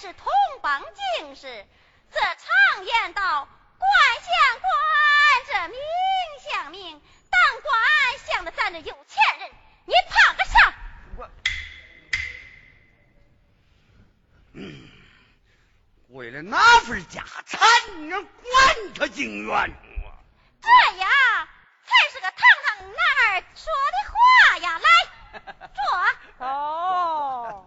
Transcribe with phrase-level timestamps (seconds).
[0.00, 0.26] 是同
[0.62, 0.82] 榜
[1.18, 1.66] 进士。
[2.10, 3.46] 这常言道，
[3.78, 4.70] 官相官，
[5.46, 5.78] 这名
[6.50, 9.50] 相命，当官相的咱这有钱人，
[9.84, 10.74] 你怕个啥？
[11.18, 11.30] 我，
[14.54, 14.88] 嗯，
[16.08, 17.60] 为了那份家产，
[17.98, 18.24] 你管
[18.94, 19.70] 他情愿？
[20.62, 21.08] 这呀，
[21.84, 22.96] 才是个堂堂男
[23.34, 24.78] 儿说的话呀！
[24.78, 24.88] 来，
[26.38, 26.46] 坐。
[26.46, 27.66] 哦。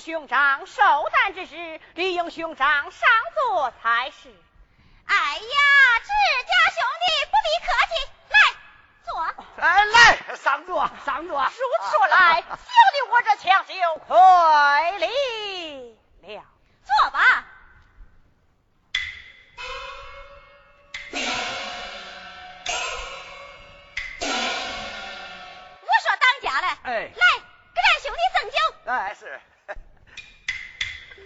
[0.00, 4.34] 兄长寿诞之时，理应兄长上座才是。
[5.06, 5.40] 哎呀，
[6.02, 6.08] 自
[6.46, 7.92] 家兄弟不必客气，
[8.28, 8.36] 来
[9.04, 9.08] 坐。
[9.62, 11.44] 哎，来上座上座。
[11.44, 15.06] 如此说来，小弟我这枪就亏礼
[16.22, 16.44] 了。
[16.84, 17.44] 坐吧。
[25.80, 27.24] 我说当家的，哎，来
[27.74, 28.56] 给咱兄弟赠酒。
[28.86, 29.40] 哎是。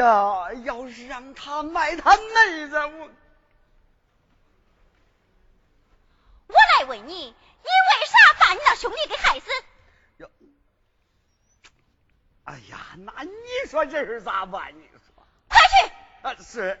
[0.00, 3.10] 地位干，金海，他妹子，我
[6.46, 9.50] 我来问，你你为啥把你那兄弟给害死？
[12.44, 13.30] 哎呀，那你
[13.68, 14.72] 说这事咋办？
[14.74, 15.24] 你说。
[15.48, 15.92] 快去。
[16.18, 16.80] 啊是？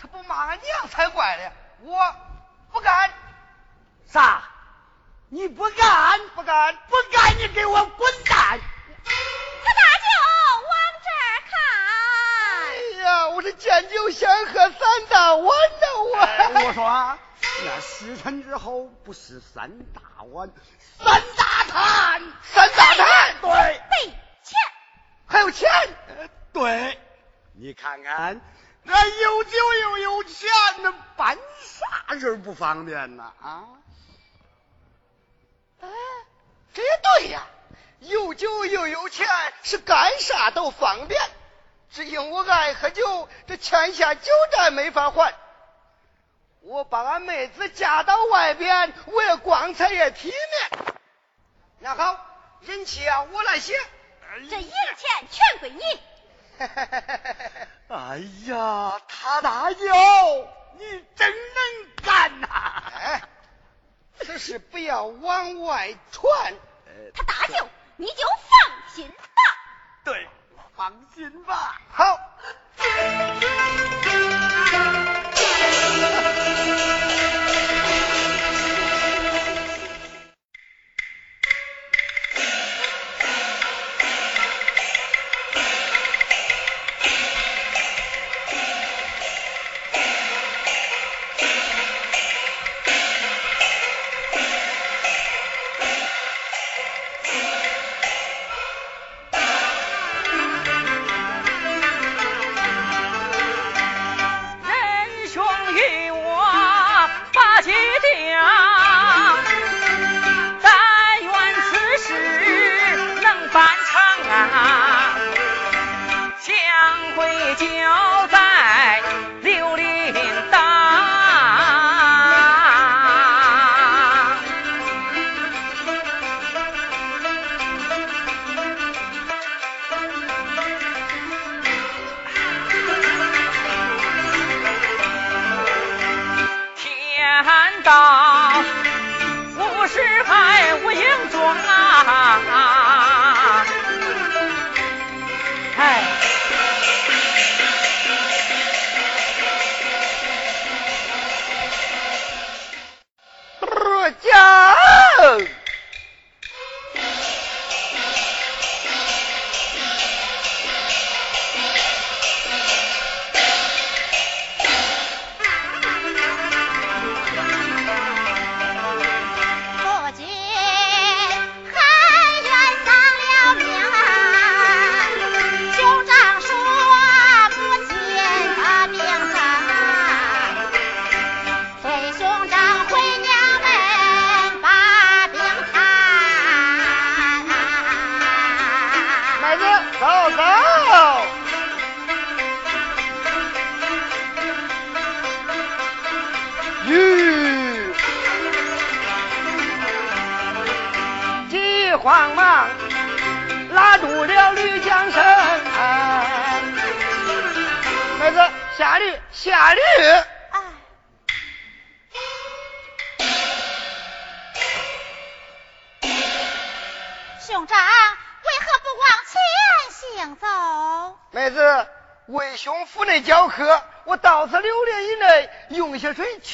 [0.00, 1.52] 他不骂俺娘才怪呢。
[1.82, 2.14] 我
[2.72, 3.10] 不干。
[4.06, 4.42] 啥？
[5.28, 6.20] 你不干？
[6.34, 6.76] 不干？
[6.88, 7.36] 不干？
[7.38, 8.60] 你给我滚蛋！
[9.04, 10.08] 他大舅
[10.62, 10.70] 往
[11.02, 11.56] 这儿看。
[12.62, 16.66] 哎呀，我是见酒先喝三大碗的我。
[16.66, 17.18] 我说，
[17.64, 20.00] 那时辰之后不是三大
[20.32, 20.48] 碗，
[20.98, 23.34] 三大坛，三大坛。
[23.40, 23.50] 对。
[23.50, 24.10] 对，
[24.42, 24.56] 钱。
[25.26, 25.68] 还有钱？
[26.52, 27.00] 对。
[27.52, 28.40] 你看看，
[28.88, 29.50] 那有酒
[29.82, 30.48] 又有钱，
[30.82, 33.32] 那办啥事不方便呢？
[33.42, 33.64] 啊？
[35.80, 35.88] 哎，
[36.72, 37.42] 这也对呀，
[38.00, 39.26] 有酒又有钱，
[39.64, 41.20] 是干啥都方便。
[41.90, 45.34] 只因我爱喝酒，这欠下酒债没法还。
[46.60, 50.96] 我把俺妹子嫁到外边，我也光彩也体面。
[51.80, 52.24] 那好，
[52.60, 53.74] 人气啊，我来写。
[54.48, 55.82] 这银钱全归你。
[57.88, 59.78] 哎呀，他大舅，
[60.78, 63.20] 你真能干呐！
[64.20, 66.54] 此事不要往外传。
[67.14, 69.16] 他大舅，你就放心吧。
[70.04, 70.28] 对，
[70.76, 71.80] 放心吧。
[71.90, 72.18] 好。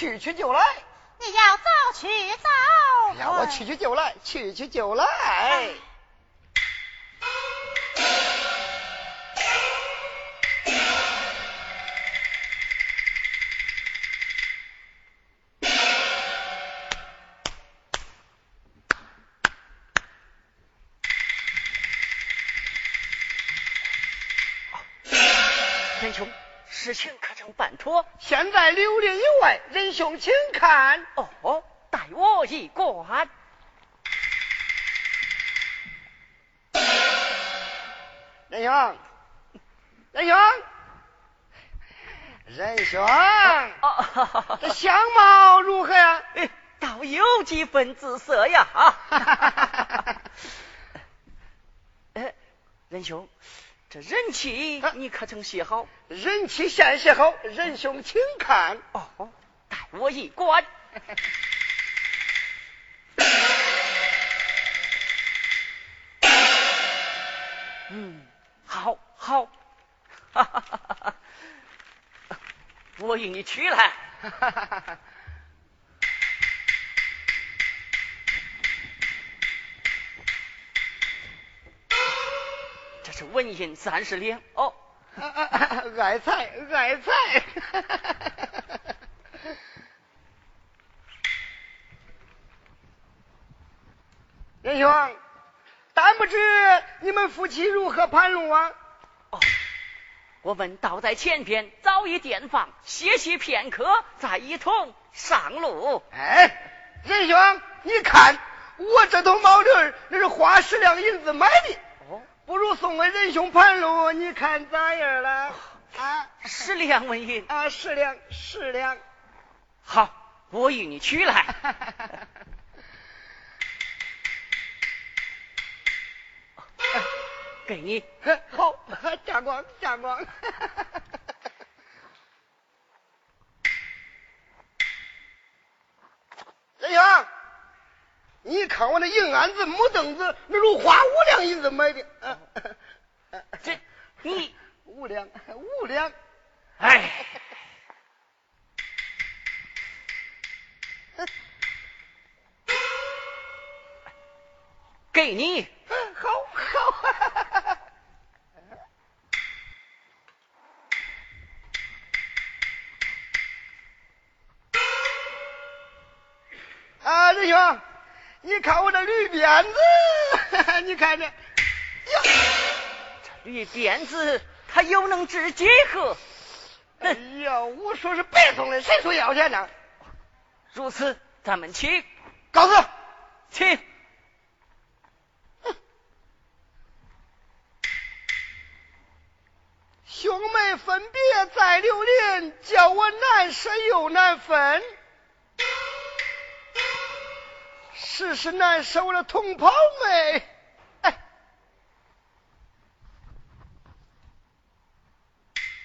[0.03, 0.61] 去去就来。
[1.21, 1.63] 你要早
[2.01, 2.49] 去早
[3.13, 3.19] 回。
[3.21, 4.92] 呀，我去去就来，去去就
[26.83, 28.05] 事情可曾办妥？
[28.19, 31.07] 现在六里以外，仁兄请看。
[31.15, 33.29] 哦，待我一观。
[38.49, 38.99] 仁兄，
[40.11, 40.37] 仁兄，
[42.47, 43.07] 仁兄，
[43.81, 46.21] 哦，这相貌如何呀？
[46.35, 48.67] 哎，倒有几分姿色呀！
[48.75, 48.99] 啊，
[52.15, 52.35] 哎，
[52.89, 53.29] 仁兄，
[53.93, 55.87] 这人气你可曾写好？
[56.09, 58.79] 人气现写好，仁兄请看。
[58.93, 59.31] 哦，
[59.69, 60.65] 待我一观。
[67.91, 68.27] 嗯，
[68.65, 69.45] 好，好，
[70.33, 71.15] 哈哈哈哈
[72.29, 72.39] 哈！
[72.97, 73.93] 我与你去来。
[74.23, 74.31] 这
[83.23, 84.75] 是纹银三十两哦。
[85.97, 87.45] 爱财，爱财。
[94.63, 95.17] 仁兄，
[95.95, 96.37] 但不知
[97.01, 98.73] 你们夫妻如何盘路啊？
[99.31, 99.39] 哦，
[100.43, 106.03] 我们倒在前边，早已垫房，歇息片刻，再一同上路。
[106.11, 106.51] 哎，
[107.05, 108.37] 仁兄，你看
[108.79, 109.69] 我这头毛驴
[110.09, 111.79] 那是花十两银子买的，哦，
[112.45, 115.55] 不如送给仁兄盘路，你看咋样了？
[115.99, 117.45] 啊，十两纹银。
[117.49, 118.97] 啊，十两，十两。
[119.83, 120.11] 好，
[120.51, 121.55] 我与你取来。
[127.67, 128.05] 给你。
[128.51, 128.75] 好，
[129.25, 130.19] 加光，加光。
[136.79, 137.27] 仁兄，
[138.43, 142.05] 你看我那银鞍子、木凳子，那如花五两银子买的。
[143.63, 143.79] 这
[144.23, 146.13] 你五两，五两。
[146.79, 147.27] 哎，
[155.13, 155.67] 给你。
[168.55, 169.71] 你看我这驴鞭子，
[170.85, 171.33] 你看这，呀，
[173.45, 176.17] 这驴鞭子它又能治结核？
[177.01, 177.13] 哎
[177.45, 179.69] 呀，我说是白送的，谁说要钱呢？
[180.75, 182.05] 如此，咱们请，
[182.51, 182.85] 告辞。
[183.51, 183.79] 请。
[190.07, 194.83] 兄妹分别在柳林，叫我难舍又难分。
[198.15, 199.73] 世事难舍我的同胞
[200.05, 200.47] 妹。
[201.01, 201.19] 哎，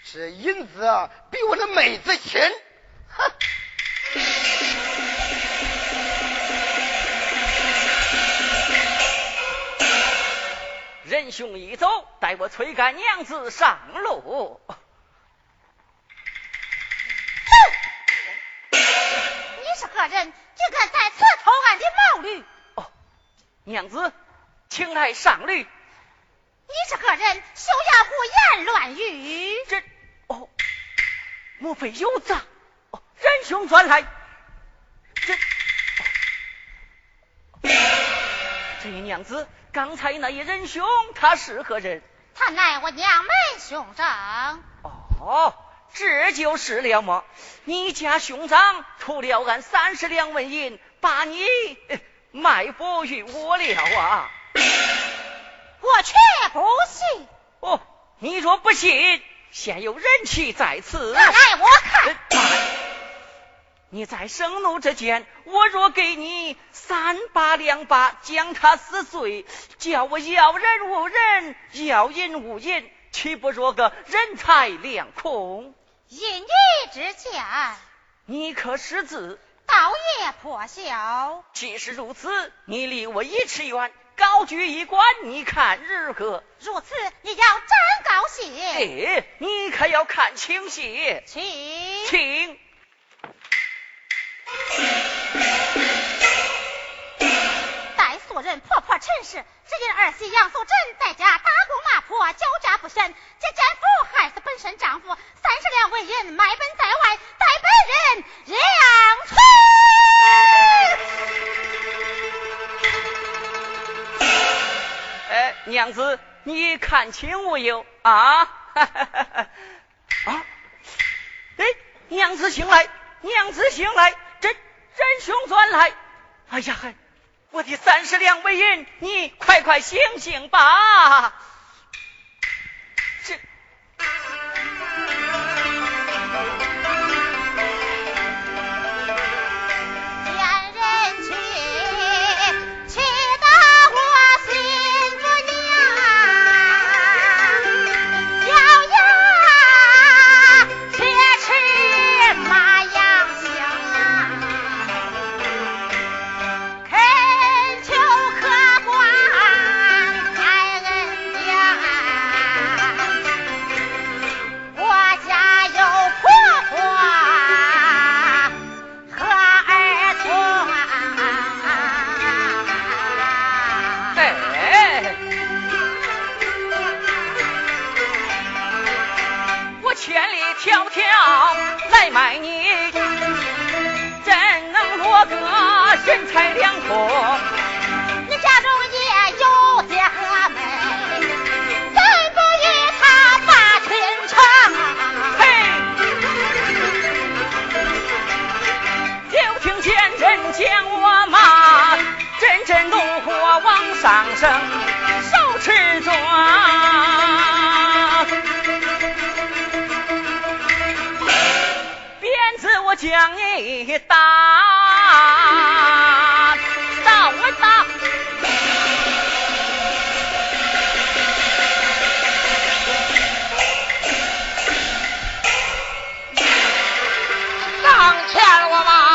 [0.03, 2.41] 这银子啊，比我的妹子亲。
[3.07, 3.31] 哼。
[11.05, 11.88] 仁兄一走，
[12.19, 14.60] 待我催赶娘子上路。
[19.97, 20.31] 何人？
[20.55, 22.43] 竟敢在此偷俺的毛驴？
[22.75, 22.91] 哦，
[23.63, 24.13] 娘子，
[24.69, 25.63] 请来上驴。
[25.63, 27.43] 你是何人？
[27.55, 28.11] 休要胡
[28.55, 29.55] 言乱语！
[29.67, 29.81] 这
[30.27, 30.49] 哦，
[31.57, 32.43] 莫非有诈？
[32.91, 34.03] 哦，仁兄转来。
[35.15, 35.37] 这，哦
[38.83, 42.03] 这位娘子，刚才那一仁兄他是何人？
[42.35, 44.61] 他乃我娘门兄长。
[44.83, 45.55] 哦，
[45.94, 47.24] 这就是了么？
[47.63, 51.44] 你家兄长出了俺三十两纹银，把你
[51.89, 52.00] 呃
[52.32, 54.29] 卖薄于我了啊！
[55.82, 56.13] 我却
[56.53, 57.27] 不信。
[57.60, 57.82] 哦，
[58.20, 61.13] 你若不信，现有人气在此。
[61.13, 62.15] 拿来我看。
[62.29, 62.48] 呃
[63.89, 69.46] 你在生怒之间，我若给你三把两把将他撕碎，
[69.79, 75.74] 叫我要人无人，要银无银，岂不若个人财两空？
[76.09, 76.47] 因你
[76.93, 77.43] 之见，
[78.25, 79.39] 你可识字？
[79.65, 81.43] 倒也破晓。
[81.51, 86.43] 既是如此，你离我一尺远，高举一官，你看如何？
[86.59, 87.67] 如此，你要真
[88.05, 88.57] 高兴。
[88.57, 91.23] 哎，你可要看清些。
[91.27, 91.43] 请，
[92.05, 92.57] 请。
[97.97, 102.95] 待素人破破陈氏，只因儿媳杨素贞在家打工骂婆，酒驾不审，
[103.39, 103.82] 这奸夫
[104.13, 108.58] 害死本身丈夫，三十两纹银卖本在外，待本人亮
[109.27, 109.36] 出。
[115.30, 118.43] 哎，娘子，你看清无有啊？
[118.73, 120.45] 啊！
[121.58, 121.65] 哎，
[122.08, 122.88] 娘子醒来，
[123.21, 124.15] 娘子醒来。
[124.39, 124.56] 真
[124.95, 125.91] 真凶转来！
[126.49, 126.95] 哎呀嗨，
[127.51, 131.33] 我的三十两纹银，你快快醒醒吧！
[180.67, 180.99] 迢迢
[181.91, 182.67] 来买你，
[184.25, 184.34] 怎
[184.73, 185.34] 能落个
[186.03, 187.10] 身财两空？
[188.27, 188.99] 你家中也
[189.39, 190.60] 有家和妹，
[191.93, 192.01] 怎
[192.34, 192.67] 不与
[192.99, 193.01] 他
[193.47, 193.49] 把
[193.88, 193.95] 亲
[194.27, 194.36] 成？
[195.39, 195.41] 嘿！
[199.32, 199.88] 就听见
[200.19, 201.95] 人见我骂，
[202.41, 203.32] 阵阵怒火
[203.63, 204.51] 往上升，
[205.32, 206.12] 手持着。
[212.97, 214.15] 将你打，
[217.05, 217.86] 打我打。
[227.83, 227.86] 上
[228.33, 229.07] 前我吧。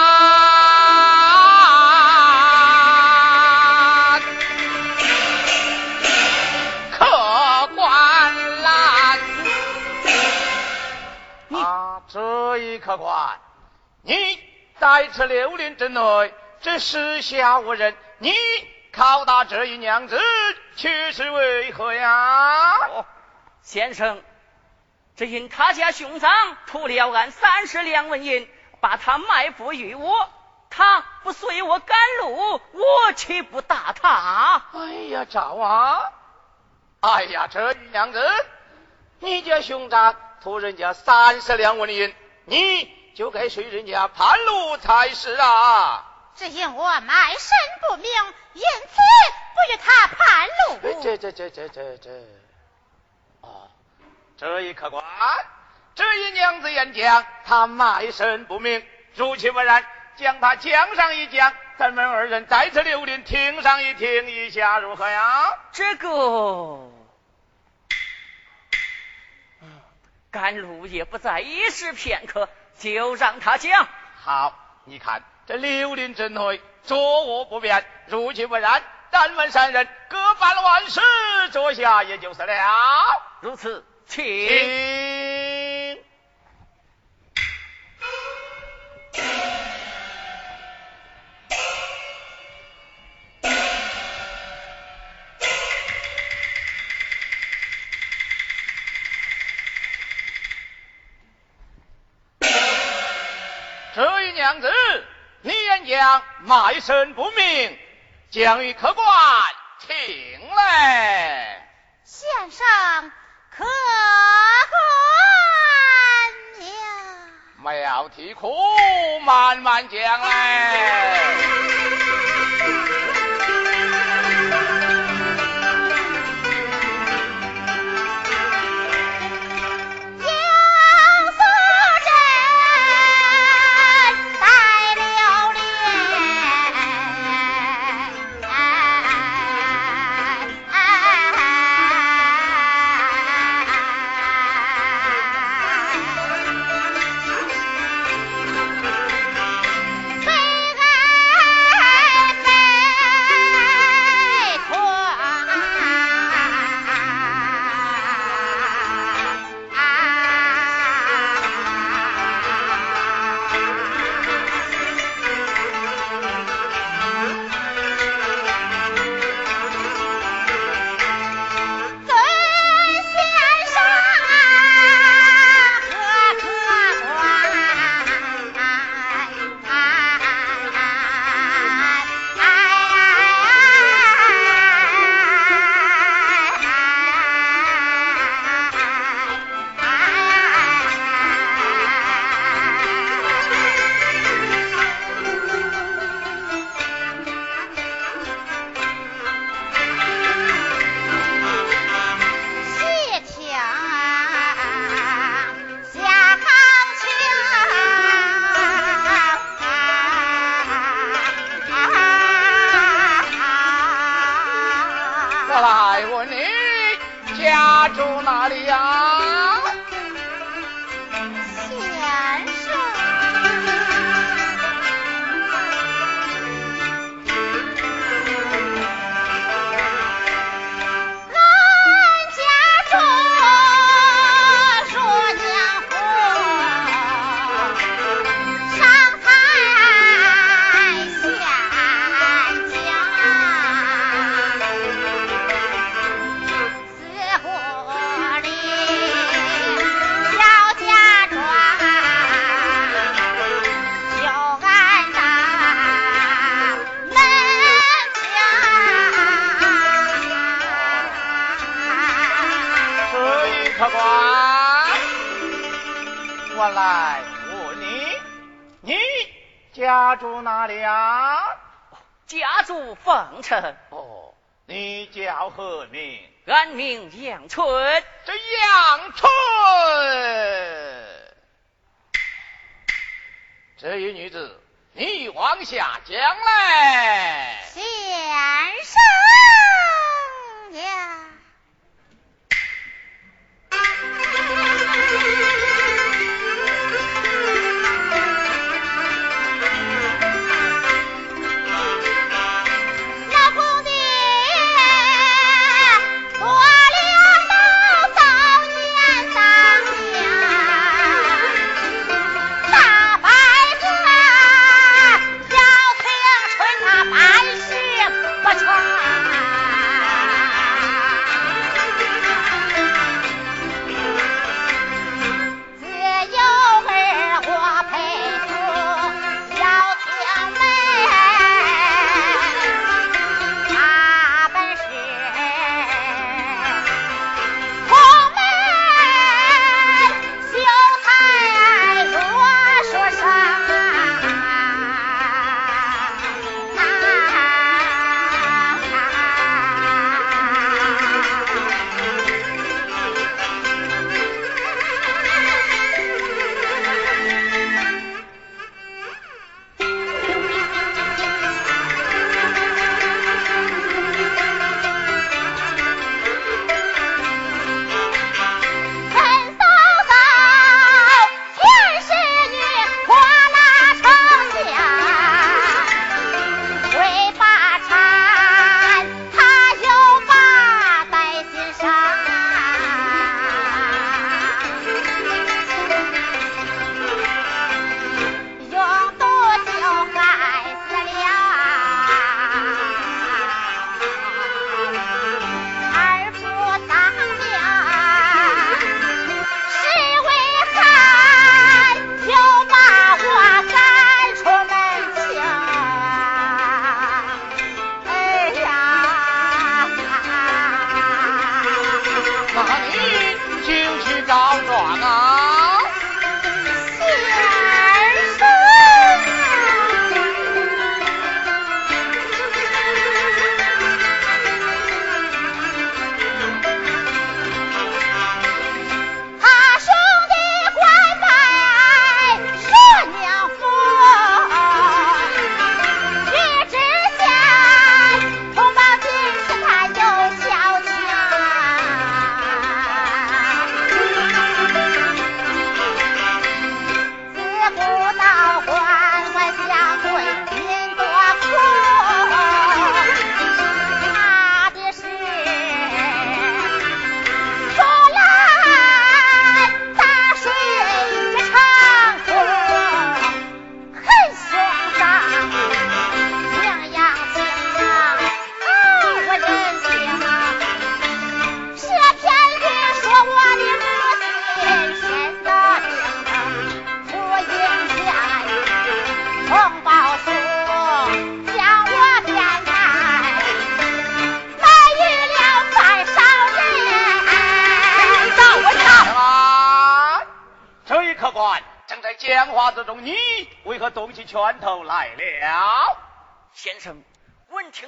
[16.78, 18.32] 时下无人，你
[18.92, 20.20] 拷打这一娘子，
[20.76, 22.78] 却是为何呀？
[23.62, 24.22] 先生，
[25.16, 26.30] 只因他家兄长
[26.66, 28.48] 图了俺三十两纹银，
[28.80, 30.30] 把他埋伏于我，
[30.70, 34.62] 他不随我赶路，我岂不打他？
[34.72, 36.12] 哎呀，赵啊！
[37.00, 38.20] 哎呀，这一娘子，
[39.20, 46.04] 你家兄长图人家三十两纹银，你就该随人家盘路才是啊！
[46.34, 47.50] 只因我卖身
[47.88, 48.10] 不明，
[48.54, 48.96] 因此
[49.54, 50.78] 不与他盘路。
[51.02, 52.10] 这这这这这这，
[53.42, 53.70] 哦，
[54.38, 55.04] 这一客官，
[55.94, 58.82] 这一娘子言讲，他卖身不明，
[59.14, 59.84] 如其不然，
[60.16, 65.54] 将他降上一讲，咱们二人再次留令，听上一听一下如何呀？
[65.72, 66.08] 这个，
[70.32, 73.86] 赶路也不在一时片刻，就让他讲。
[74.24, 75.22] 好，你看。
[75.44, 81.00] 这六林镇会坐卧不便，如其不然，但问三人各办万事，
[81.50, 82.54] 坐下也就是了。
[83.40, 84.24] 如此，请。
[84.24, 85.01] 这
[106.52, 107.78] 卖身不明，
[108.30, 109.06] 将与客官
[109.78, 109.96] 请
[110.54, 111.66] 来。
[112.04, 113.10] 先生，
[113.56, 113.64] 客
[116.58, 116.74] 官呀，
[117.64, 118.54] 没要啼哭，
[119.20, 121.24] 慢慢讲来。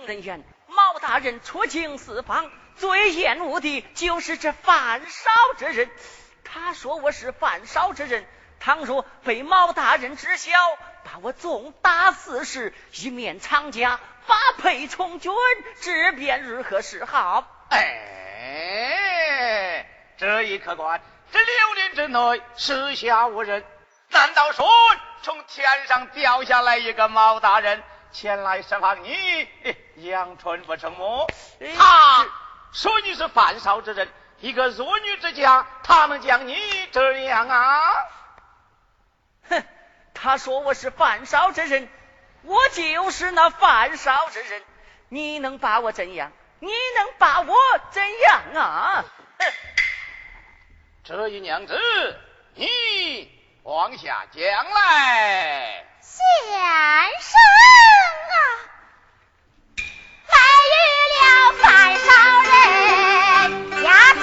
[0.06, 5.90] 人言，毛大人出京四方，最厌恶的就是这犯少之人。
[6.44, 8.26] 他说我是犯少之人，
[8.60, 10.52] 倘若被毛大人知晓，
[11.04, 15.32] 把我重打四十，一面长家，发配从军，
[15.80, 17.66] 这便如何是好？
[17.70, 19.86] 哎，
[20.16, 21.00] 这一客官。
[21.32, 23.64] 这六年之内时下无人，
[24.10, 24.70] 难道说
[25.22, 27.82] 从天上掉下来一个毛大人
[28.14, 29.48] 前来释放你
[29.96, 31.26] 杨春不成魔？
[31.76, 32.24] 他
[32.72, 36.56] 说你是犯少之人，一个弱女之家，他能将你
[36.92, 37.92] 这样啊？
[39.50, 39.64] 哼，
[40.14, 41.88] 他说我是犯少之人，
[42.42, 44.62] 我就是那犯少之人，
[45.08, 46.30] 你能把我怎样？
[46.60, 47.54] 你能把我
[47.90, 49.04] 怎样啊？
[51.02, 51.76] 这一娘子，
[52.54, 53.28] 你
[53.64, 55.84] 往下讲来。
[56.06, 56.20] 先
[57.18, 57.32] 生
[58.34, 58.36] 啊，
[60.28, 60.34] 卖
[60.70, 60.72] 鱼
[61.16, 61.24] 了，
[61.62, 61.64] 范
[61.98, 62.06] 少
[62.42, 62.52] 人
[63.82, 63.86] 家
[64.20, 64.22] 中。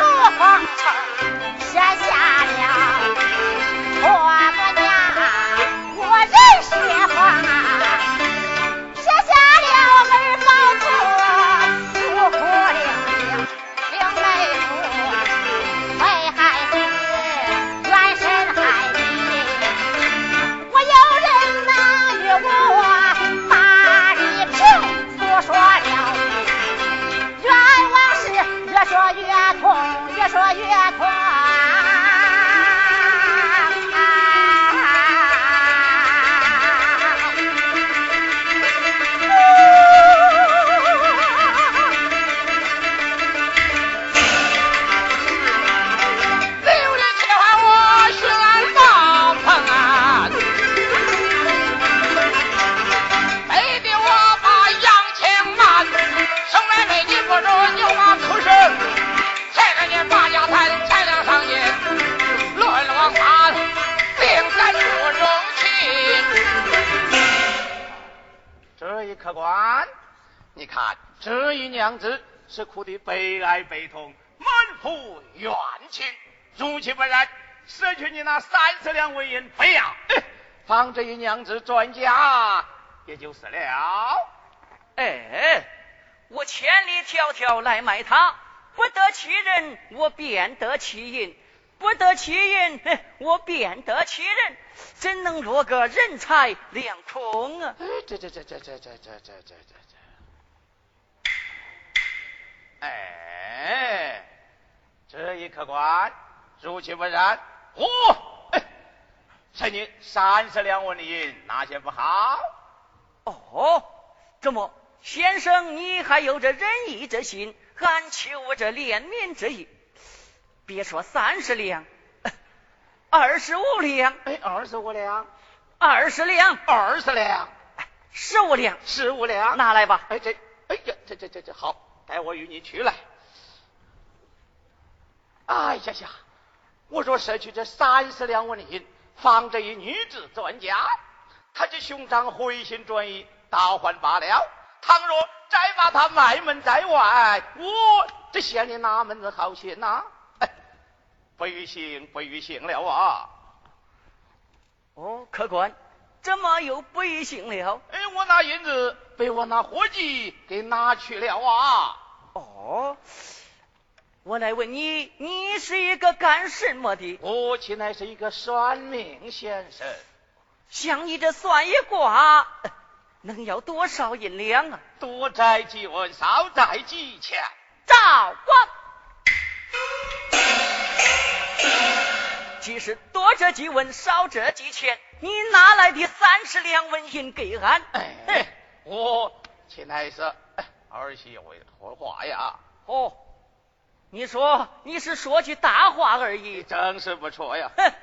[79.11, 79.95] 两纹银不要，
[80.65, 82.65] 放这一娘子转家
[83.05, 84.29] 也就是了。
[84.95, 85.65] 哎，
[86.29, 88.35] 我千里迢迢来买她，
[88.75, 91.33] 不得其人，我便得其人；
[91.77, 92.79] 不得其银，
[93.19, 94.57] 我便得其人。
[94.95, 97.75] 怎能落个人财两空啊？
[97.79, 99.95] 哎，这这这这这这这这这这这，
[102.79, 104.25] 哎，
[105.09, 106.13] 这一客官，
[106.61, 107.37] 如其不然，
[107.75, 107.85] 我
[109.53, 112.39] 趁你三十两纹银，哪些不好？
[113.23, 113.83] 哦，
[114.39, 119.67] 怎么先生你还有着仁义之心，俺求这怜悯之意，
[120.65, 121.85] 别说三十两。
[123.09, 125.27] 二十五两，哎，二十五两，
[125.77, 127.49] 二十两，二十两，
[128.11, 130.05] 十五两，十五两，拿来吧。
[130.07, 130.31] 哎，这，
[130.67, 131.75] 哎呀，这这这这好，
[132.07, 132.93] 待我与你去来。
[135.45, 136.09] 哎呀呀，
[136.87, 140.77] 我说舍去这三十两纹银，放着一女子专家，
[141.53, 144.47] 他这兄长回心转意，倒换罢了；
[144.81, 150.03] 倘若再把他卖门在外，我这县里哪门子好心呐？
[150.39, 150.49] 哎
[151.37, 153.29] 不于行，不于行了啊！
[154.93, 155.73] 哦，客官，
[156.21, 157.81] 怎么又不于行了？
[157.91, 161.97] 哎，我那银子被我那伙计给拿去了啊！
[162.33, 162.97] 哦，
[164.23, 167.17] 我来问你，你是一个干什么的？
[167.23, 169.87] 我岂乃是一个算命先生？
[170.69, 172.47] 像你这算一卦，
[173.21, 174.79] 能要多少银两啊？
[174.99, 177.43] 多摘几文，少摘几钱？
[177.87, 177.95] 赵
[178.45, 178.69] 光。
[182.59, 187.81] 即是多这几文，少这几钱，你哪来的三十两文银给俺？
[187.93, 188.53] 哎，
[188.83, 190.21] 我岂乃是
[190.89, 192.59] 儿媳妇说话呀？
[192.85, 193.11] 哦，
[194.13, 197.71] 你说你是说句大话而已，真是不错呀。
[197.77, 197.93] 哼，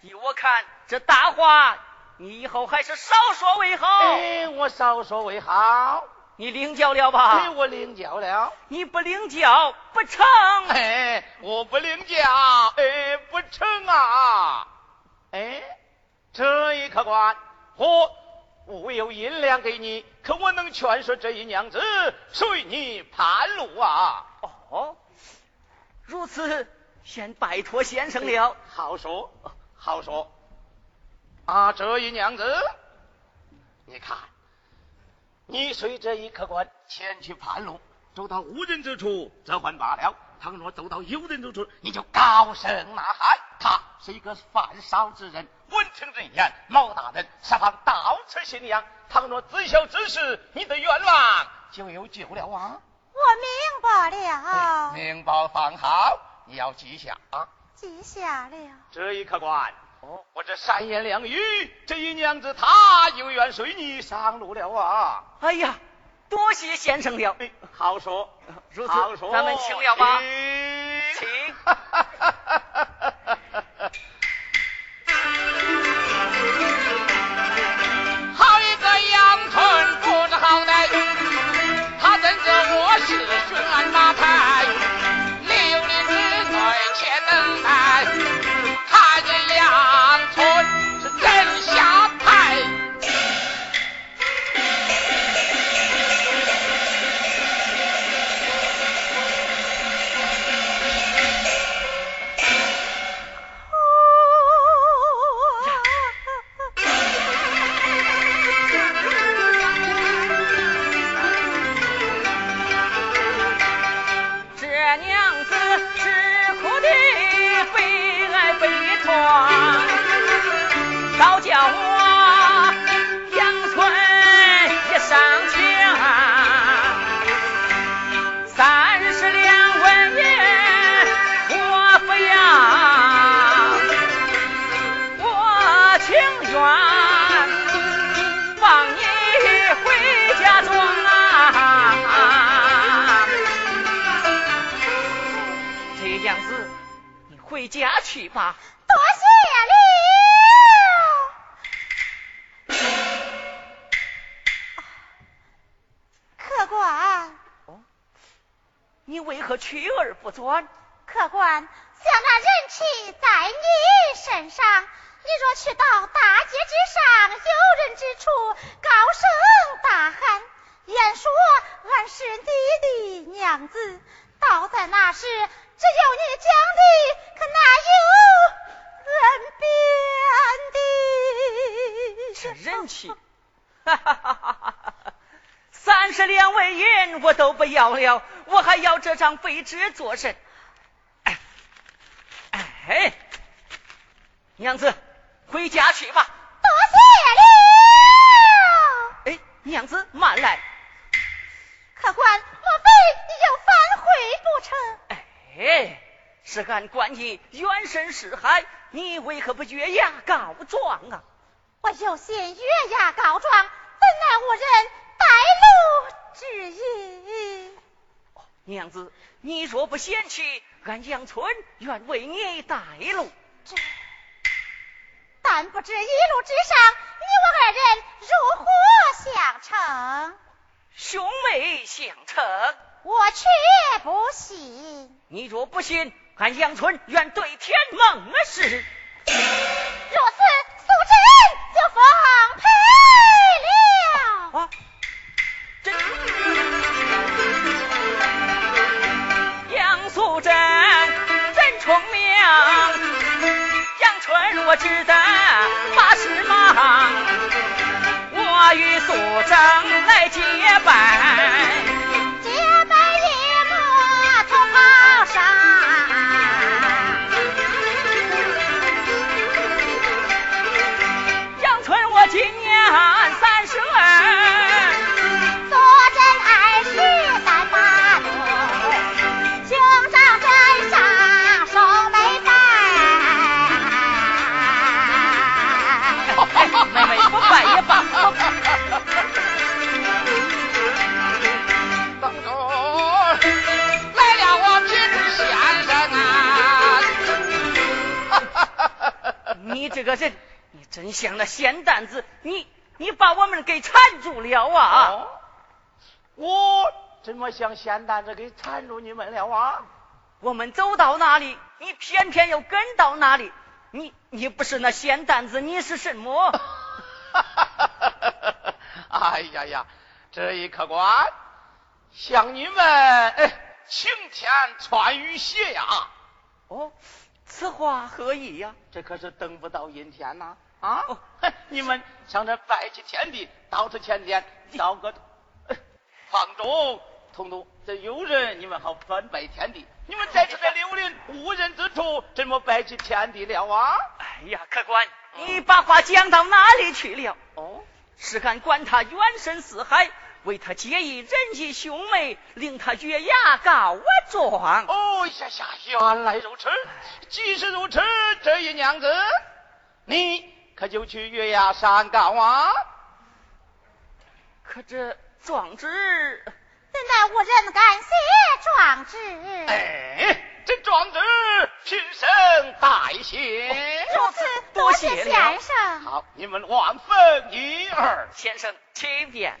[0.00, 1.78] 依我看，这大话
[2.16, 3.86] 你以后还是少说为好。
[3.86, 6.02] 哎，我少说为好。
[6.34, 7.38] 你领教了吧？
[7.38, 8.52] 哎，我领教了。
[8.66, 10.26] 你不领教不成。
[10.66, 12.18] 哎，我不领教，
[12.76, 14.66] 哎，不成啊。
[15.30, 15.62] 哎，
[16.32, 17.36] 这一客官，
[17.76, 18.10] 我
[18.66, 21.80] 无有银两给你，可我能劝说这一娘子
[22.32, 24.26] 随你盘路啊。
[24.70, 24.96] 哦，
[26.12, 26.68] 如此，
[27.04, 28.54] 先拜托先生了。
[28.68, 29.32] 好说，
[29.74, 30.30] 好说。
[31.46, 32.44] 啊，这一娘子，
[33.86, 34.18] 你看。
[35.46, 37.80] 你随这一客官前去盘路，
[38.14, 43.38] 走到无人之处则还罢了；倘若走到有人之处，你就高声呐喊。
[43.58, 48.84] 他是一个犯少之人，闻听人言，毛大人设方到此信仰。
[49.08, 52.80] 倘若知晓之事，你的愿望就有救了啊！
[53.12, 53.46] 我明
[53.82, 57.46] 白了，明白放好，你要记下啊。
[57.74, 58.56] 记下了。
[58.90, 65.24] 这一客官，哦，我这三言两语，这一娘子她又愿随你上路了啊！
[65.40, 65.78] 哎呀，
[66.28, 67.36] 多谢先生了。
[67.72, 68.28] 好说，
[68.70, 70.20] 如此，好说，咱们请了吧。
[71.18, 71.28] 请。
[148.32, 149.24] 多谢
[149.68, 149.74] 了。
[156.38, 157.36] 客官，
[159.04, 160.66] 你为何去而不转？
[161.04, 161.68] 客官，想
[162.22, 162.84] 那人气
[163.20, 164.88] 在你身上，你
[165.42, 167.36] 若去到大街之上，有
[167.84, 168.30] 人之处，
[168.80, 169.28] 高声
[169.82, 170.42] 大喊，
[170.86, 171.30] 言说
[171.84, 172.46] 俺是你
[172.80, 174.00] 的娘子，
[174.48, 176.80] 倒在那时，只有你讲的，
[177.38, 177.94] 可哪有
[179.06, 179.14] 人
[182.34, 183.08] 这人气，
[183.84, 184.74] 哈哈哈哈哈
[185.04, 185.14] 哈！
[185.70, 190.36] 三十两纹银我都不要了，我还要这张废纸做甚？
[191.22, 191.38] 哎
[192.88, 193.12] 哎，
[194.56, 194.92] 娘子，
[195.46, 196.26] 回家去吧。
[196.62, 196.96] 多谢
[199.30, 199.36] 了。
[199.36, 200.58] 哎，娘子慢来。
[201.94, 202.78] 客官，莫
[204.42, 204.76] 不成？
[205.08, 206.02] 哎，
[206.44, 211.22] 是俺关你冤深似海，你为何不越牙告状啊？
[211.80, 213.70] 我有心越牙告状，怎
[214.20, 214.62] 奈无人
[215.18, 215.26] 带
[215.62, 215.66] 路
[216.34, 217.78] 指引。
[218.64, 221.44] 娘子，你若不嫌弃，俺杨村
[221.78, 222.76] 愿为你带
[223.14, 223.30] 路。
[223.64, 223.74] 这，
[225.42, 226.78] 但不知一路之上，
[227.18, 227.82] 你我二人
[228.20, 228.64] 如何
[229.24, 230.38] 相称？
[230.94, 232.44] 兄妹相称。
[233.04, 233.46] 我却
[234.04, 235.10] 不信。
[235.28, 238.62] 你若不信，俺杨春愿对天盟誓。
[238.62, 238.82] 若是，
[240.78, 241.12] 素贞
[241.74, 241.98] 就奉
[242.58, 242.62] 陪
[243.64, 243.70] 了。
[244.60, 244.68] 啊，
[245.82, 245.92] 真。
[249.74, 250.54] 杨素贞
[251.54, 252.22] 真聪明，
[254.00, 255.12] 杨春若只得
[255.96, 257.10] 把事忙，
[258.32, 260.40] 我与素贞来结
[260.84, 260.90] 拜。
[299.92, 300.34] 这个人，
[300.72, 302.66] 你真像那闲蛋子，你
[302.96, 305.08] 你把我们给缠住了啊！
[305.10, 305.28] 哦，
[306.34, 309.82] 我怎么像闲蛋子给缠住你们了啊？
[310.40, 313.52] 我们走到哪里，你偏偏又跟到哪里。
[313.94, 316.50] 你你不是那闲蛋子，你是什么？
[319.08, 319.86] 哎呀呀，
[320.30, 321.26] 这一客官
[322.10, 323.52] 向你们哎
[323.88, 325.84] 晴天穿雨鞋呀！
[326.68, 326.90] 哦，
[327.54, 328.74] 此话何意呀？
[328.90, 330.56] 这可是等不到阴天呐！
[330.80, 331.18] 啊，哦
[331.68, 334.42] 你们上这拜起天地，到处前天
[334.76, 335.12] 找个
[335.68, 335.76] 呃
[336.30, 337.00] 房中
[337.34, 339.86] 通通，这有人你们好翻拜天地。
[340.06, 343.98] 你们在这个柳林无人之处，怎么拜起天地了啊？
[344.18, 345.06] 哎呀，客官，
[345.46, 347.36] 你把话讲到哪里去了？
[347.54, 347.84] 哦，
[348.16, 350.10] 是俺管他远深似海，
[350.44, 354.86] 为他结义，人义兄妹，令他月牙告我状。
[354.86, 356.68] 哦呀呀，原来如此。
[357.28, 358.00] 既是如此，
[358.42, 359.14] 这一娘子，
[360.04, 362.72] 你可就去月牙山告啊？
[364.64, 368.08] 可这壮志，怎奈无人敢写
[368.62, 369.16] 壮志？
[369.68, 371.20] 哎，这壮志
[371.84, 372.28] 平生
[372.80, 373.68] 代写。
[374.16, 376.00] 如此，多谢先生。
[376.00, 378.28] 好，你们万分一二。
[378.32, 379.60] 先生，请便。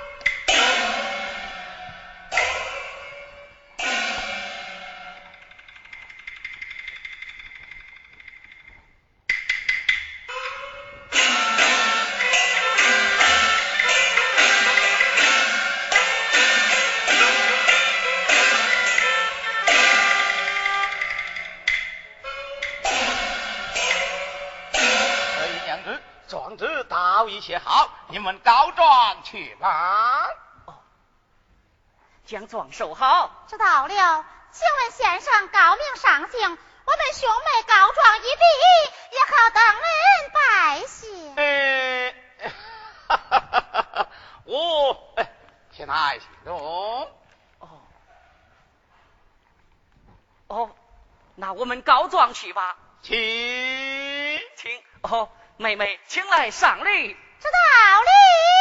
[28.43, 30.27] 告状去吧。
[30.65, 30.75] 哦，
[32.25, 33.45] 将状收好。
[33.47, 34.25] 知道了。
[34.51, 38.43] 请问先生高明上行，我们兄妹告状一笔，
[39.11, 39.85] 也好等人
[40.33, 41.33] 拜谢。
[41.37, 42.13] 哎，
[43.07, 44.07] 哈哈哈哈哈！
[44.43, 45.15] 我
[45.71, 47.11] 天爱心中。
[47.59, 47.81] 哦
[50.47, 50.75] 哦，
[51.35, 52.75] 那我们告状去吧。
[53.01, 53.17] 请
[54.57, 57.15] 请哦，妹妹，请来上礼。
[57.41, 58.60] 知道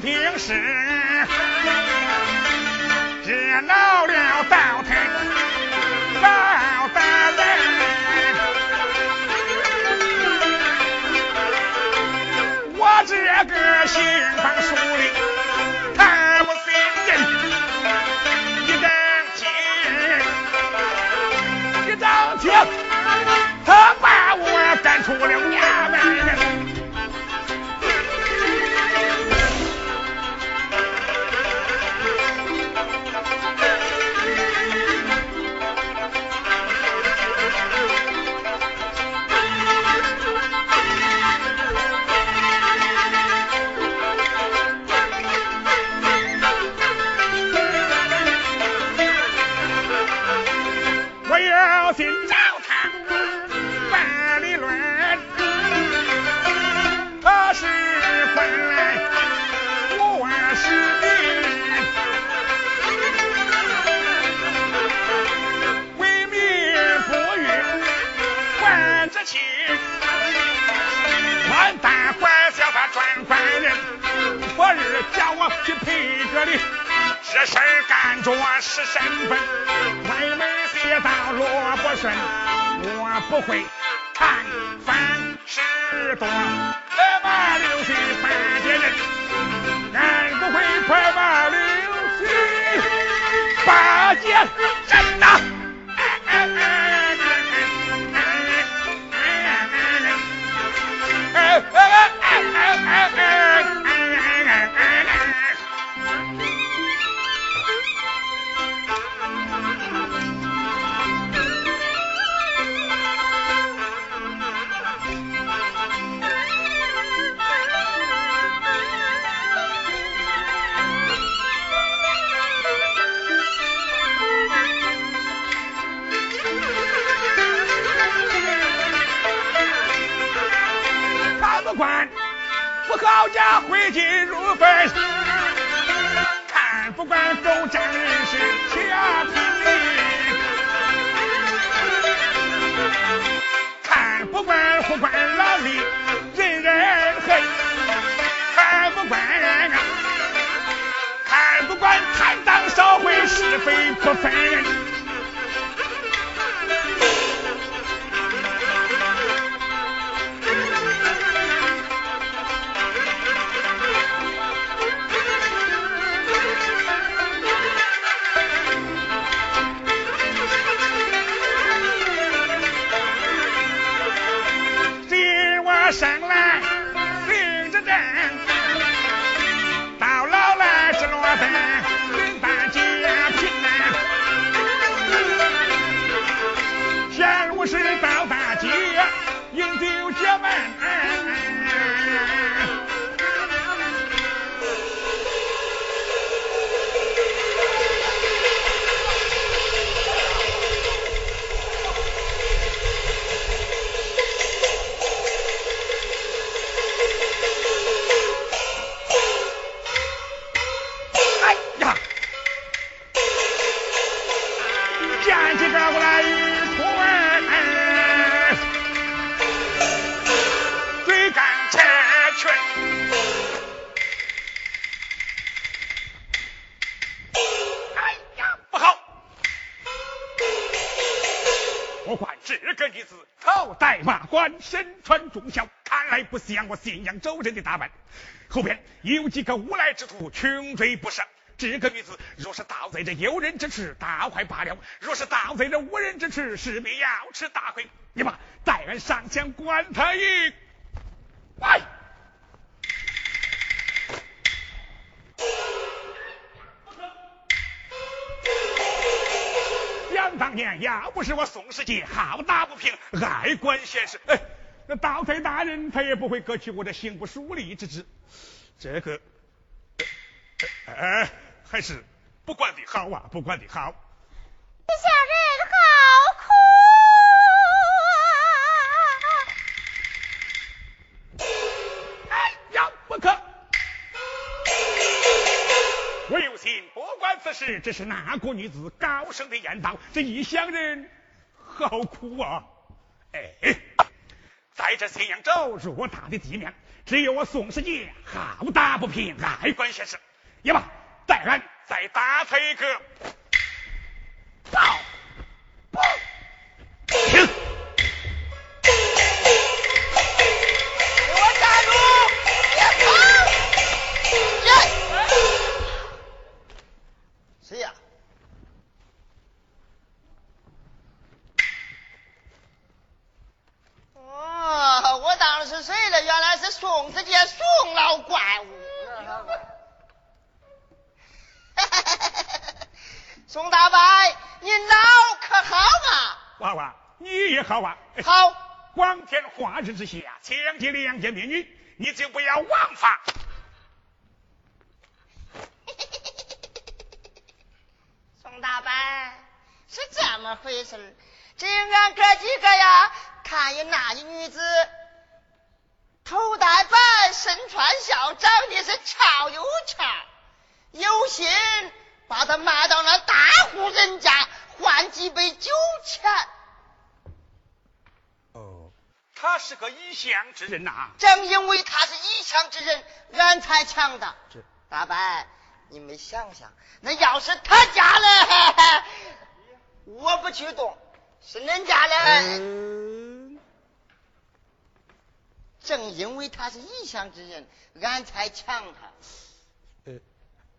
[0.00, 1.99] 平时。
[233.40, 237.90] 头戴马冠，身穿重孝，看来不像我信阳州人的打扮。
[238.48, 241.22] 后边有几个无赖之徒，穷追不舍。
[241.56, 247.86] 这个女子若是盗贼者有人之持，大坏罢了；若是盗贼者无人之持，势必要吃大亏。
[248.14, 250.20] 你把带人上前管他一。
[250.20, 251.82] 喂！
[260.54, 262.92] 年，要不是我宋世杰好打不平，
[263.22, 264.40] 爱管闲事，哎，
[264.86, 268.06] 那道台大人他也不会搁去我的刑部书吏之职。
[268.78, 269.20] 这个，
[270.86, 271.30] 哎，
[271.68, 272.04] 还是
[272.44, 273.94] 不管的好啊，不管的好。
[274.90, 275.69] 小人
[287.50, 291.10] 不管此事，只是哪个女子高声的言道：“这异乡人
[291.56, 292.62] 好苦啊！”
[293.34, 293.74] 哎，
[294.72, 296.72] 在这咸阳州偌大的地面，
[297.06, 300.16] 只有我宋世杰好打不平，爱管闲事。
[300.62, 300.84] 也罢，
[301.26, 303.00] 待俺再打他一个。
[304.70, 305.00] 报，报，
[337.70, 337.96] 好啊。
[338.24, 338.66] 好。
[338.92, 341.64] 光天化日之下，强奸良家美女，
[341.96, 343.20] 你就不要枉法。
[348.42, 348.90] 宋大伯，
[349.88, 351.16] 是这么回事
[351.56, 353.12] 这俺哥几个呀，
[353.44, 354.60] 看见那女子
[356.24, 356.98] 头戴白，
[357.32, 360.04] 身穿孝，长得是俏又俏，
[360.90, 361.48] 有心。
[362.26, 363.34] 把他卖到那大
[363.70, 364.32] 户人家
[364.80, 365.70] 换几杯酒
[366.04, 366.20] 钱。
[369.40, 371.10] 哦，他是个异乡之人呐。
[371.18, 374.34] 正因为他是一乡之人，俺才抢的。
[374.90, 375.16] 大伯，
[375.88, 376.70] 你们想想，
[377.00, 379.02] 那要是他家嘞，
[380.04, 380.94] 我不去动；
[381.42, 383.58] 是恁家嘞，嗯、
[385.82, 387.66] 正因为他是异乡之人，
[388.02, 389.12] 俺才抢他。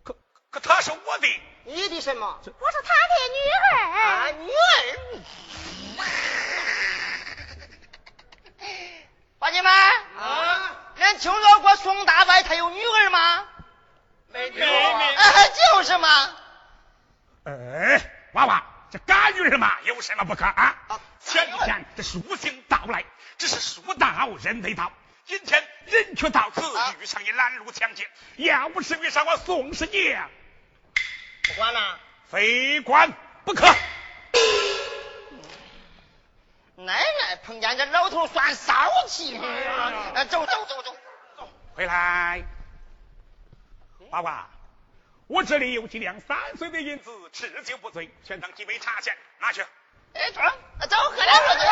[0.03, 0.15] 可
[0.51, 1.27] 可他是我的，
[1.65, 2.39] 你的什么？
[2.45, 3.39] 我是他的女
[3.71, 3.77] 儿。
[3.89, 5.19] 啊，女儿。
[9.41, 9.73] 伙计们，
[10.19, 13.43] 啊，人听说过宋大伯他有女儿吗？
[14.27, 15.15] 没没没，
[15.73, 16.29] 就是嘛。
[17.45, 18.01] 哎，
[18.33, 20.75] 娃娃，这干女儿嘛，有什么不可啊？
[21.25, 23.03] 前几天这书信到来，
[23.39, 24.91] 只是书到人没到。
[25.25, 26.61] 今天人却到此，
[26.99, 30.21] 遇上一拦路抢劫，要不是遇上我宋世杰。
[31.47, 33.11] 不管了，非管
[33.43, 33.65] 不可。
[36.85, 39.37] 奶奶碰见这老头算骚气。
[40.29, 40.95] 走走走走
[41.37, 42.43] 走，回来。
[44.09, 44.47] 娃娃，
[45.27, 49.65] 我这里有几两三岁的银子，吃酒不醉，全当几杯茶钱，拿去。
[50.13, 50.41] 哎，走，
[50.87, 51.63] 走，喝两喝走。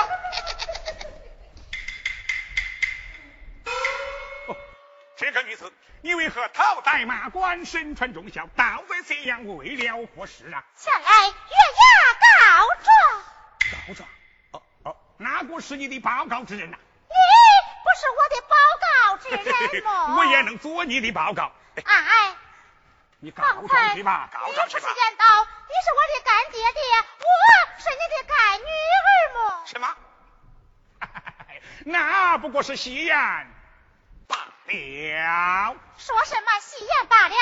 [5.18, 10.64] 这个女子，你为何头戴马冠，身穿重孝，倒在咸阳，为了何事啊？
[10.78, 13.24] 前来月牙告状。
[13.88, 14.10] 告状？
[15.22, 16.78] 哪个是你的报告之人呐？
[16.78, 17.15] 你
[17.84, 20.15] 不是我的报告之人吗？
[20.17, 21.51] 我也能做你的报告。
[21.84, 22.36] 哎，
[23.20, 24.80] 你告状去吧，告状去吧。
[24.80, 25.26] 你不是言道
[25.67, 26.82] 你是我的干爹爹，
[27.20, 27.28] 我
[27.80, 28.63] 是你的干女
[28.95, 29.03] 儿
[29.36, 29.65] 吗？
[29.65, 29.97] 什么？
[31.86, 33.17] 那不过是戏言。
[34.28, 37.36] 罢了，说什么戏言罢了，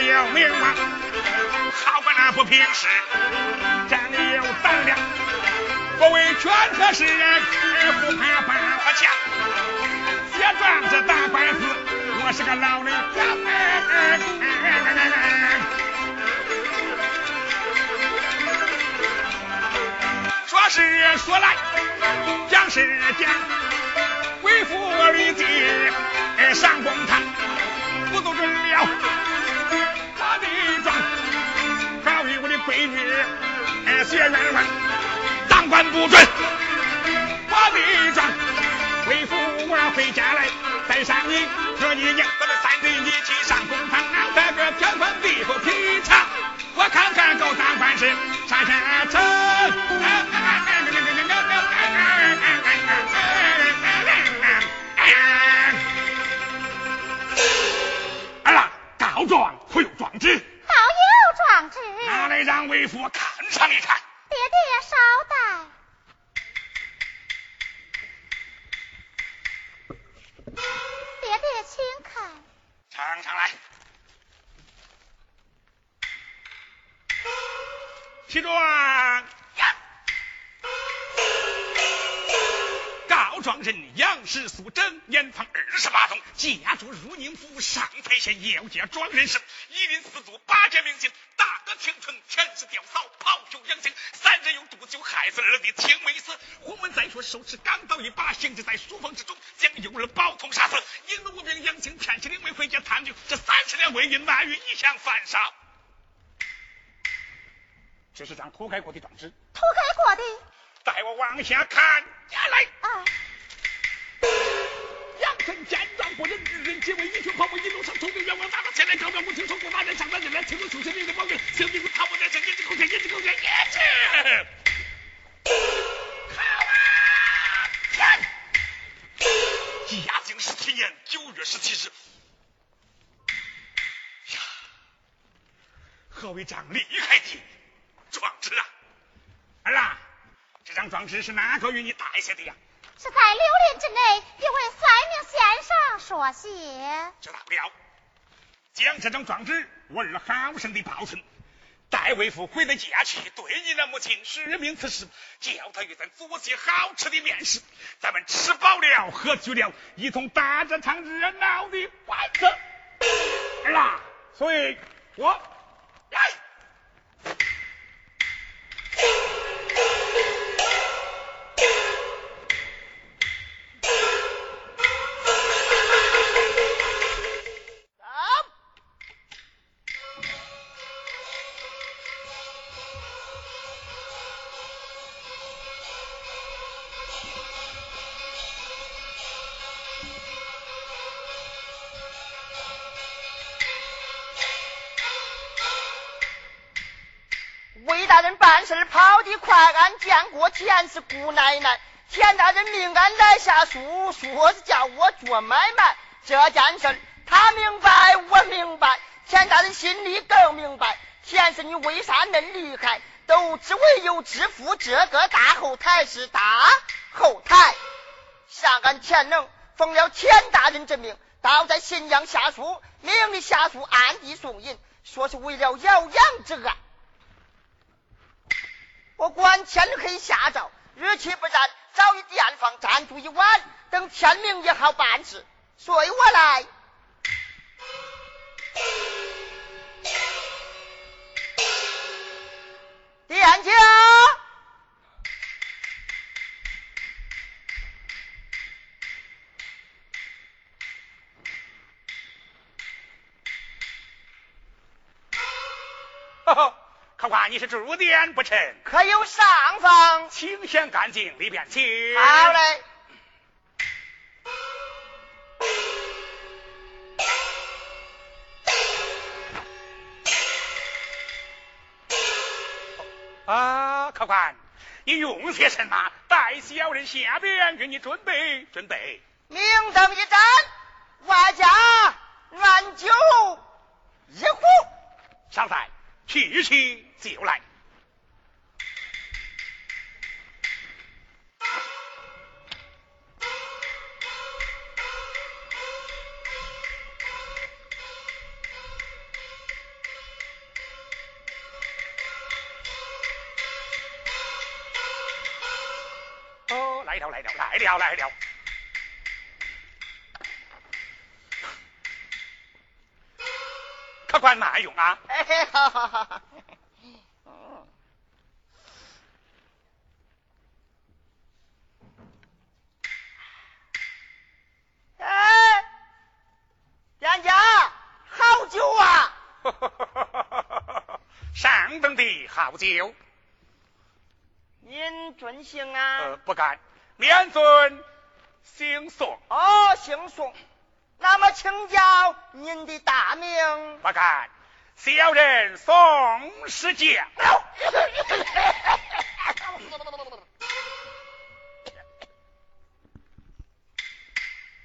[0.00, 0.74] 也有名望，
[1.72, 2.86] 好管那不平事，
[3.88, 4.98] 站里有胆量，
[5.98, 7.06] 不为权和势，
[8.00, 9.10] 不怕半和强，
[10.32, 11.60] 结壮子打官司，
[12.24, 13.22] 我是个老人家。
[20.46, 21.56] 说是说来，
[22.50, 23.30] 讲是讲。
[24.42, 27.22] 为父立地上公堂，
[28.12, 28.88] 不都准了
[30.38, 30.46] 的
[30.82, 30.94] 状，
[32.04, 32.96] 好与我的闺女
[34.04, 34.64] 写冤枉，
[35.48, 36.26] 当官不准
[37.48, 38.26] 我的状，
[39.08, 39.34] 为父
[39.68, 40.46] 我要回家来
[40.88, 41.46] 带上你
[41.80, 44.02] 和你娘，咱们三人一起上公堂，
[44.34, 46.26] 这个天昏地不平常，
[46.74, 48.10] 我看看够当官是
[48.48, 49.20] 啥下成。
[62.36, 63.98] 来让为父看上一看。
[64.28, 64.94] 爹爹稍
[65.30, 65.34] 待。
[71.22, 72.14] 爹爹请看。
[72.90, 73.50] 呈上来。
[78.28, 78.52] 起状。
[78.52, 79.64] 告
[83.46, 96.36] 状人杨氏素贞，年方二十八冬，家住汝宁府上蔡县姚家庄人氏，一林四族八件名姓，大哥青村，前是吊嫂，跑酒养性，三人用毒酒害死二弟，青梅死。
[96.62, 100.82] 洪文再说手持钢刀一把，行至在书房之中，将幼儿宝通杀死。
[101.06, 105.54] 引了无名杨青骗起灵位回家探究，这三十两纹银满于一向犯上。
[108.12, 110.22] 这是张涂改过的状纸，涂改过的。
[110.82, 112.64] 带我往下看，下来。
[112.80, 113.04] 啊。
[115.20, 123.38] 杨臣见状不忍，二人结为一群跑步一路上冲着冤枉打到前来告状，我听说过大人上班人来听说出现名的保镖，小兵他不在这，一直口前，一直口前，一
[123.72, 123.78] 直。
[126.34, 127.70] 好啊！
[129.18, 131.90] 嘉靖十七年九月十七日，
[134.34, 134.40] 呀，
[136.10, 137.40] 何为张厉害的
[138.10, 138.66] 壮纸啊？
[139.62, 139.98] 儿啊，
[140.64, 142.54] 这张状纸是哪个与你带下的呀？
[142.98, 147.12] 是在六林之内一位算命先生所写。
[147.20, 147.72] 知道了，
[148.72, 151.22] 将这张状纸我儿好生的保存，
[151.90, 155.06] 待为父回了家去，对你的母亲实名此事，
[155.40, 157.60] 叫他与咱做些好吃的面食，
[158.00, 162.46] 咱们吃饱了喝足了，一同打这场热闹的官司。
[163.66, 164.00] 儿啊，
[164.38, 164.78] 所以
[165.16, 165.32] 我
[166.10, 166.45] 来。
[199.72, 201.80] 俺见过钱氏姑奶奶。
[202.10, 205.96] 田大人命俺来下书，说是叫我做买卖。
[206.24, 208.98] 这件事他明白，我明白。
[209.28, 210.98] 田大人心里更明白。
[211.24, 213.00] 钱氏你为啥恁厉害？
[213.26, 216.40] 都只为有知府这个大后台是大
[217.12, 217.74] 后台。
[218.48, 226.76] 上俺田能奉了田大人之命，到在新阳下书，命令下书暗地送银，说是为了姚阳之案。
[229.16, 233.60] 我管天黑下诏，日期不然，早于店房暂住一晚，
[233.90, 235.44] 等天明也好办事。
[235.78, 236.66] 随我来，
[257.28, 258.58] 话，你是住店不成？
[258.84, 259.44] 可有上
[259.80, 260.30] 房？
[260.30, 261.82] 请先干净里边请。
[262.18, 262.58] 好嘞。
[273.46, 274.56] 啊，客官，
[275.04, 276.12] 你用些什么？
[276.26, 279.22] 待小人下边给你准备准备。
[279.46, 279.62] 明
[279.92, 280.40] 灯一盏，
[281.26, 281.68] 外家
[282.50, 283.08] 暖酒
[284.30, 284.60] 一壶。
[285.52, 285.88] 上菜，
[286.26, 287.05] 去去。
[287.34, 287.60] 就来。
[306.68, 308.32] 哦，来了来了来了来了。
[314.28, 315.18] 客官慢用啊！
[315.28, 316.42] 哎，好好好。
[325.18, 325.84] 哎，
[327.18, 327.54] 店家，
[328.28, 329.32] 好酒啊！
[331.54, 332.14] 上等
[332.76, 333.14] 酒。
[334.80, 336.18] 您尊姓啊？
[336.20, 336.78] 呃，不敢，
[337.16, 338.04] 免尊
[338.62, 339.38] 姓宋。
[339.48, 340.54] 哦，姓宋。
[341.18, 343.98] 那么，请教您的大名？
[344.00, 344.48] 不敢，
[344.96, 347.24] 小人宋世杰。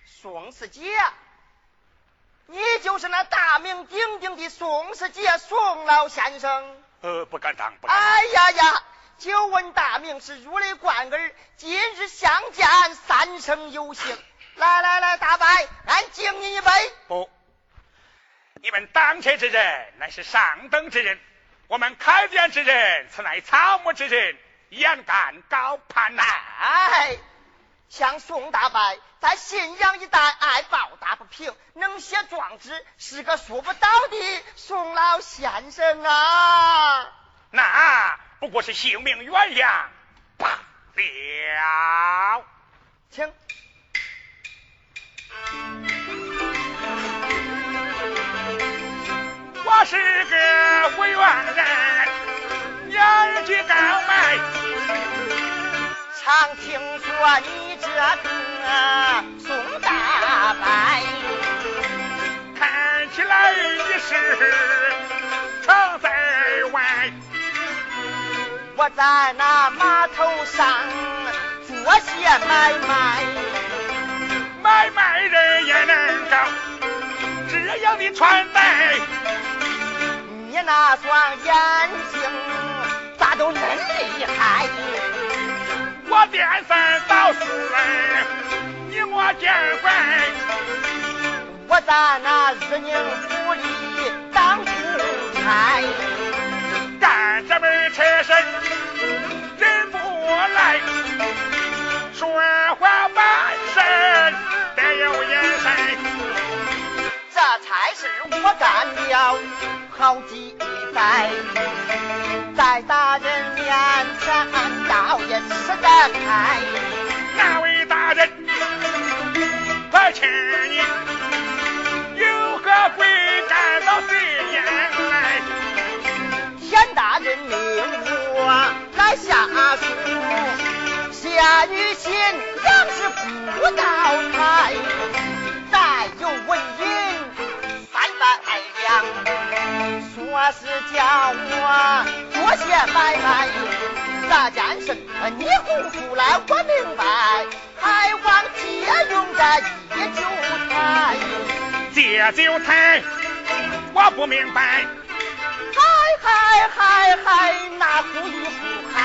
[0.05, 0.95] 宋世杰，
[2.45, 6.83] 你就是那大名鼎鼎的宋世杰，宋老先生。
[7.01, 7.95] 呃，不敢当，不敢。
[7.95, 8.83] 哎呀呀！
[9.17, 14.17] 久闻大名是如雷贯耳，今日相见，三生有幸。
[14.55, 15.45] 来来来，大伯，
[15.85, 16.71] 俺敬你一杯。
[17.07, 17.29] 不，
[18.55, 21.19] 你们当车之人乃是上等之人，
[21.67, 24.37] 我们开店之人此乃草木之人，
[24.69, 26.23] 眼干高攀呐。
[26.23, 27.17] 哎，
[27.91, 28.79] 像宋大伯
[29.19, 37.11] 在信阳一带爱抱打不平，能写状纸，是个说不倒的宋老先生啊。
[37.49, 39.67] 那不过是性命鸳鸯
[40.37, 40.47] 罢
[40.95, 42.45] 了。
[43.11, 43.33] 请。
[49.65, 51.65] 我是个无缘人，
[52.87, 54.37] 年纪高迈，
[56.23, 57.99] 常听说你这个
[59.39, 60.63] 宋大伯，
[62.59, 63.59] 看起来你
[63.99, 64.09] 是
[65.65, 66.11] 常在
[66.71, 67.11] 外。
[68.75, 70.83] 我在那码头上
[71.67, 72.11] 做些
[72.47, 73.25] 买卖，
[74.61, 76.37] 买卖人也能搞
[77.49, 78.93] 这样的穿戴。
[80.49, 82.21] 你那双眼睛
[83.17, 84.67] 咋都恁厉害？
[86.13, 87.39] 我颠三倒四，
[88.89, 89.49] 你我见
[89.81, 89.89] 怪。
[91.69, 93.63] 我在那日宁府里
[94.33, 94.65] 当公
[95.41, 95.81] 差，
[96.99, 98.33] 干这门差事
[99.57, 99.97] 人不
[100.53, 100.81] 来，
[102.13, 102.27] 说
[102.77, 103.23] 话办
[103.73, 103.79] 事
[104.75, 105.50] 得有眼。
[108.01, 109.37] 差事我干了
[109.95, 110.55] 好几
[110.95, 111.29] 代，
[112.57, 113.65] 在大人面
[114.19, 114.47] 前
[114.89, 116.57] 倒也吃得开。
[117.37, 118.27] 哪位大人，
[119.91, 120.27] 快请
[120.71, 120.77] 你
[122.19, 123.05] 有何贵
[123.47, 124.09] 干到谁
[124.51, 124.63] 眼
[125.11, 125.13] 来？
[126.59, 127.55] 田大人命
[128.33, 128.39] 我
[128.97, 129.45] 来下
[129.77, 129.85] 书，
[131.11, 132.11] 下女心
[132.65, 132.97] 杨是
[133.59, 133.83] 不到
[134.31, 134.73] 台，
[135.71, 135.75] 再
[136.19, 136.80] 有纹银三百两，
[140.15, 140.15] 说
[140.51, 140.59] 是
[140.93, 140.99] 叫
[141.33, 142.05] 我。
[142.33, 143.25] 做些买卖，
[144.29, 144.87] 这件事
[145.37, 146.51] 你供出来我。
[146.63, 147.03] 明白，
[147.79, 148.61] 还望借
[149.11, 149.39] 用这
[149.95, 150.19] 一酒
[150.69, 150.73] 台。
[151.93, 153.01] 借酒台，
[153.93, 154.11] 我。
[154.15, 154.85] 不明白。
[155.73, 155.79] 嗨
[156.21, 156.29] 嗨
[156.75, 158.49] 嗨嗨，那呼一呼
[158.93, 158.95] 嗨。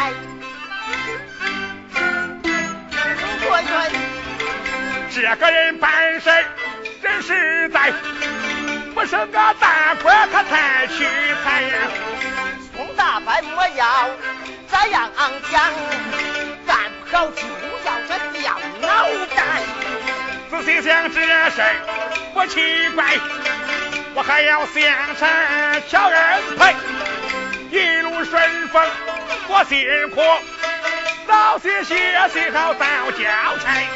[3.49, 3.51] 我。
[3.68, 3.70] 愿
[5.11, 6.30] 这个人办事
[7.03, 7.90] 真实在，
[8.97, 11.05] 不是个大官可才取
[11.44, 11.68] 财呀。
[12.74, 14.09] 宋大伯莫要
[14.70, 15.11] 这样
[15.53, 15.70] 讲，
[16.66, 17.42] 干不好就
[17.84, 19.05] 要这掉脑
[19.36, 19.36] 袋。
[20.51, 21.20] 仔细想这
[21.51, 21.76] 事儿
[22.32, 23.05] 不奇怪，
[24.14, 24.82] 我还要向
[25.14, 25.28] 上
[25.90, 26.74] 瞧安排，
[27.70, 28.82] 一路顺风
[29.49, 30.22] 我辛苦，
[31.28, 31.94] 早些歇
[32.32, 33.86] 息好早交差。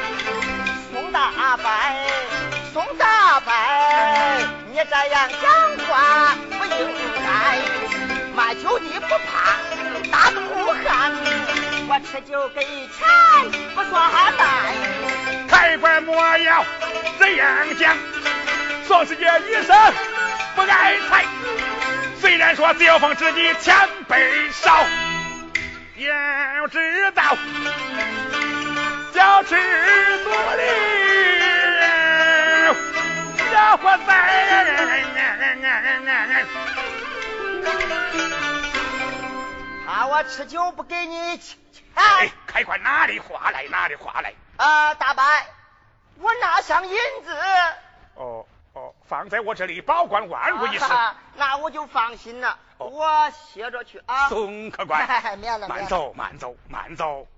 [0.92, 1.70] 宋大伯，
[2.74, 3.51] 宋大伯，
[4.73, 5.51] 你这样讲
[5.89, 7.25] 话不应该。
[8.37, 9.59] 卖酒的不怕
[10.12, 10.39] 大肚
[10.85, 11.12] 汉，
[11.89, 12.97] 我吃酒给钱
[13.75, 14.01] 不算
[14.39, 14.41] 赖。
[15.49, 16.64] 开官莫要
[17.18, 17.49] 这样
[17.81, 17.97] 讲，
[18.87, 19.77] 宋世杰一生
[20.55, 21.25] 不爱财，
[22.21, 23.75] 虽然说酒逢知己千
[24.09, 24.87] 杯少，
[25.97, 27.37] 要知道，
[29.12, 29.57] 小吃
[30.25, 30.62] 多的
[33.61, 34.05] 小伙子，
[39.87, 41.59] 怕我吃酒不给你钱。
[41.95, 44.33] 哎，开官哪里话来哪里话来。
[44.57, 45.23] 啊，大伯，
[46.21, 47.37] 我拿上银子。
[48.15, 50.87] 哦哦，放在我这里保管万无一失。
[51.35, 52.59] 那我就放心了。
[52.79, 54.31] 我歇着去啊。
[54.31, 55.07] 宋客官，
[55.69, 57.29] 慢走慢走慢走。